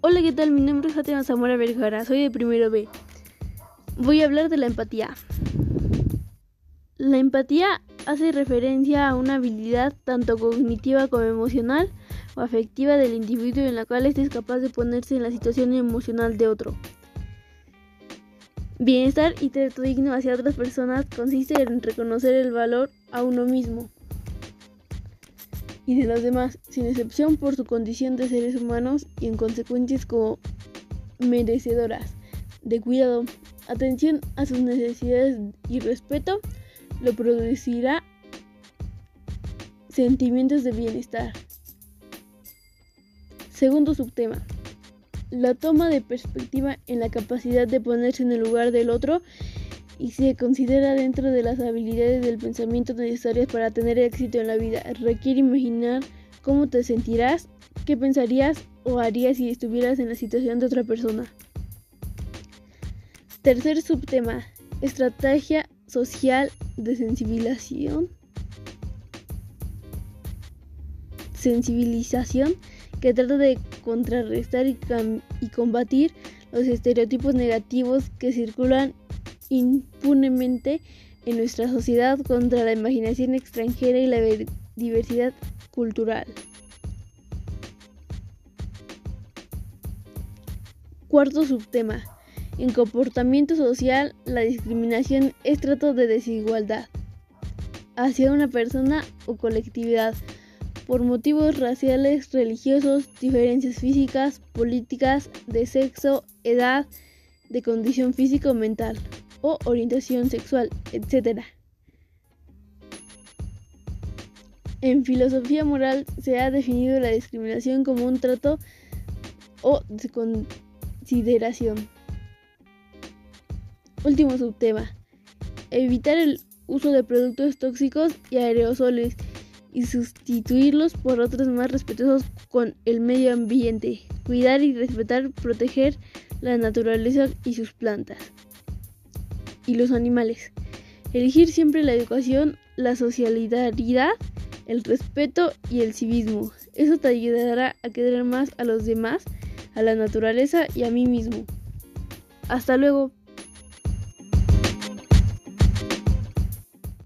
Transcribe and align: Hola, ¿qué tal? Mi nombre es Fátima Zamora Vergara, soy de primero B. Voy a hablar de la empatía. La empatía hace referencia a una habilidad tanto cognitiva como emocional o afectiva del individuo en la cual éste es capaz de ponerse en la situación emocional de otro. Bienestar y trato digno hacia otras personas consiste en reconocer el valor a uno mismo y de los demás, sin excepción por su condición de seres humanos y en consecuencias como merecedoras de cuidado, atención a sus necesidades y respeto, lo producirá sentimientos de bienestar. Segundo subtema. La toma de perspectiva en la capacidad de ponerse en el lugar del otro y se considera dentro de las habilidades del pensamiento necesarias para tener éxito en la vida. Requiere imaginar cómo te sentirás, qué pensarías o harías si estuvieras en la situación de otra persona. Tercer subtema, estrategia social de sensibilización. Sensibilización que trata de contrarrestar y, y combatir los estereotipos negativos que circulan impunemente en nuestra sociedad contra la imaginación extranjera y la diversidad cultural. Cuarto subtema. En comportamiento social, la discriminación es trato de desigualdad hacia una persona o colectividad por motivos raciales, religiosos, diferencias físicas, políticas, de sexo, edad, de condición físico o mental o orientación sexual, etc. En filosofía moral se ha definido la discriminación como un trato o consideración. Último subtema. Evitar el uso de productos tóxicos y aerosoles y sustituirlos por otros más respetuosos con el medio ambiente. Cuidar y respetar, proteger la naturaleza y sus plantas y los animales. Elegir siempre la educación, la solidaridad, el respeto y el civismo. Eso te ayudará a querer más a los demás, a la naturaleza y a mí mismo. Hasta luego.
Hola, 0.00 0.22
¿qué 0.22 0.30
tal? 0.30 0.52
Mi 0.52 0.60
nombre 0.60 0.90
es 0.90 0.94
Fátima 0.94 1.24
Zamora 1.24 1.56
Vergara, 1.56 2.04
soy 2.04 2.22
de 2.22 2.30
primero 2.30 2.70
B. 2.70 2.86
Voy 3.96 4.22
a 4.22 4.26
hablar 4.26 4.48
de 4.48 4.56
la 4.56 4.66
empatía. 4.66 5.16
La 6.98 7.18
empatía 7.18 7.82
hace 8.06 8.30
referencia 8.30 9.08
a 9.08 9.16
una 9.16 9.34
habilidad 9.34 9.92
tanto 10.04 10.38
cognitiva 10.38 11.08
como 11.08 11.24
emocional 11.24 11.90
o 12.36 12.42
afectiva 12.42 12.96
del 12.96 13.12
individuo 13.12 13.64
en 13.64 13.74
la 13.74 13.86
cual 13.86 14.06
éste 14.06 14.22
es 14.22 14.28
capaz 14.28 14.58
de 14.58 14.70
ponerse 14.70 15.16
en 15.16 15.24
la 15.24 15.32
situación 15.32 15.74
emocional 15.74 16.38
de 16.38 16.46
otro. 16.46 16.76
Bienestar 18.78 19.34
y 19.40 19.48
trato 19.48 19.82
digno 19.82 20.14
hacia 20.14 20.34
otras 20.34 20.54
personas 20.54 21.06
consiste 21.06 21.60
en 21.60 21.82
reconocer 21.82 22.34
el 22.34 22.52
valor 22.52 22.88
a 23.10 23.24
uno 23.24 23.46
mismo 23.46 23.90
y 25.88 25.94
de 25.94 26.06
los 26.06 26.22
demás, 26.22 26.58
sin 26.68 26.84
excepción 26.84 27.38
por 27.38 27.56
su 27.56 27.64
condición 27.64 28.16
de 28.16 28.28
seres 28.28 28.54
humanos 28.56 29.06
y 29.20 29.26
en 29.26 29.38
consecuencias 29.38 30.04
como 30.04 30.38
merecedoras 31.18 32.12
de 32.60 32.78
cuidado, 32.78 33.24
atención 33.68 34.20
a 34.36 34.44
sus 34.44 34.60
necesidades 34.60 35.38
y 35.66 35.80
respeto, 35.80 36.40
lo 37.00 37.14
producirá 37.14 38.04
sentimientos 39.88 40.62
de 40.62 40.72
bienestar. 40.72 41.32
Segundo 43.50 43.94
subtema. 43.94 44.46
La 45.30 45.54
toma 45.54 45.88
de 45.88 46.02
perspectiva 46.02 46.78
en 46.86 47.00
la 47.00 47.08
capacidad 47.08 47.66
de 47.66 47.80
ponerse 47.80 48.22
en 48.22 48.32
el 48.32 48.40
lugar 48.40 48.72
del 48.72 48.90
otro 48.90 49.22
y 49.98 50.12
se 50.12 50.36
considera 50.36 50.94
dentro 50.94 51.30
de 51.30 51.42
las 51.42 51.58
habilidades 51.58 52.22
del 52.22 52.38
pensamiento 52.38 52.94
necesarias 52.94 53.48
para 53.48 53.70
tener 53.70 53.98
éxito 53.98 54.40
en 54.40 54.46
la 54.46 54.56
vida. 54.56 54.82
Requiere 55.00 55.40
imaginar 55.40 56.02
cómo 56.42 56.68
te 56.68 56.84
sentirás, 56.84 57.48
qué 57.84 57.96
pensarías 57.96 58.58
o 58.84 59.00
harías 59.00 59.38
si 59.38 59.50
estuvieras 59.50 59.98
en 59.98 60.08
la 60.08 60.14
situación 60.14 60.60
de 60.60 60.66
otra 60.66 60.84
persona. 60.84 61.24
Tercer 63.42 63.82
subtema, 63.82 64.46
estrategia 64.82 65.68
social 65.86 66.50
de 66.76 66.94
sensibilización. 66.94 68.08
Sensibilización 71.34 72.54
que 73.00 73.14
trata 73.14 73.36
de 73.36 73.58
contrarrestar 73.84 74.66
y, 74.66 74.76
y 75.40 75.48
combatir 75.48 76.12
los 76.52 76.66
estereotipos 76.66 77.34
negativos 77.34 78.10
que 78.18 78.32
circulan 78.32 78.94
impunemente 79.48 80.80
en 81.26 81.36
nuestra 81.36 81.68
sociedad 81.68 82.18
contra 82.20 82.64
la 82.64 82.72
imaginación 82.72 83.34
extranjera 83.34 83.98
y 83.98 84.06
la 84.06 84.18
diversidad 84.76 85.34
cultural. 85.70 86.26
Cuarto 91.08 91.44
subtema. 91.44 92.02
En 92.58 92.72
comportamiento 92.72 93.56
social, 93.56 94.14
la 94.24 94.40
discriminación 94.40 95.32
es 95.44 95.60
trato 95.60 95.94
de 95.94 96.06
desigualdad 96.06 96.86
hacia 97.96 98.32
una 98.32 98.48
persona 98.48 99.04
o 99.26 99.36
colectividad 99.36 100.14
por 100.86 101.02
motivos 101.02 101.58
raciales, 101.58 102.32
religiosos, 102.32 103.04
diferencias 103.20 103.76
físicas, 103.76 104.40
políticas, 104.52 105.30
de 105.46 105.66
sexo, 105.66 106.24
edad, 106.42 106.86
de 107.48 107.62
condición 107.62 108.14
físico 108.14 108.50
o 108.50 108.54
mental 108.54 108.98
o 109.40 109.58
orientación 109.64 110.30
sexual, 110.30 110.70
etc. 110.92 111.40
En 114.80 115.04
filosofía 115.04 115.64
moral 115.64 116.06
se 116.22 116.38
ha 116.38 116.50
definido 116.50 117.00
la 117.00 117.08
discriminación 117.08 117.84
como 117.84 118.04
un 118.04 118.20
trato 118.20 118.58
o 119.62 119.82
consideración. 120.12 121.88
Último 124.04 124.38
subtema. 124.38 124.94
Evitar 125.70 126.16
el 126.18 126.40
uso 126.66 126.92
de 126.92 127.02
productos 127.02 127.58
tóxicos 127.58 128.12
y 128.30 128.36
aerosoles 128.36 129.16
y 129.72 129.84
sustituirlos 129.84 130.94
por 130.94 131.20
otros 131.20 131.48
más 131.48 131.70
respetuosos 131.72 132.24
con 132.48 132.74
el 132.84 133.00
medio 133.00 133.32
ambiente. 133.32 134.02
Cuidar 134.24 134.62
y 134.62 134.74
respetar, 134.74 135.30
proteger 135.30 135.96
la 136.40 136.56
naturaleza 136.56 137.28
y 137.44 137.54
sus 137.54 137.72
plantas 137.72 138.18
y 139.68 139.74
los 139.74 139.92
animales. 139.92 140.50
Elegir 141.12 141.48
siempre 141.52 141.84
la 141.84 141.92
educación, 141.92 142.58
la 142.76 142.96
solidaridad, 142.96 144.10
el 144.66 144.82
respeto 144.82 145.52
y 145.70 145.82
el 145.82 145.94
civismo. 145.94 146.50
Eso 146.74 146.96
te 146.96 147.08
ayudará 147.08 147.76
a 147.82 147.90
querer 147.90 148.24
más 148.24 148.50
a 148.56 148.64
los 148.64 148.86
demás, 148.86 149.24
a 149.74 149.82
la 149.82 149.94
naturaleza 149.94 150.66
y 150.74 150.84
a 150.84 150.90
mí 150.90 151.06
mismo. 151.06 151.44
Hasta 152.48 152.76
luego. 152.76 153.12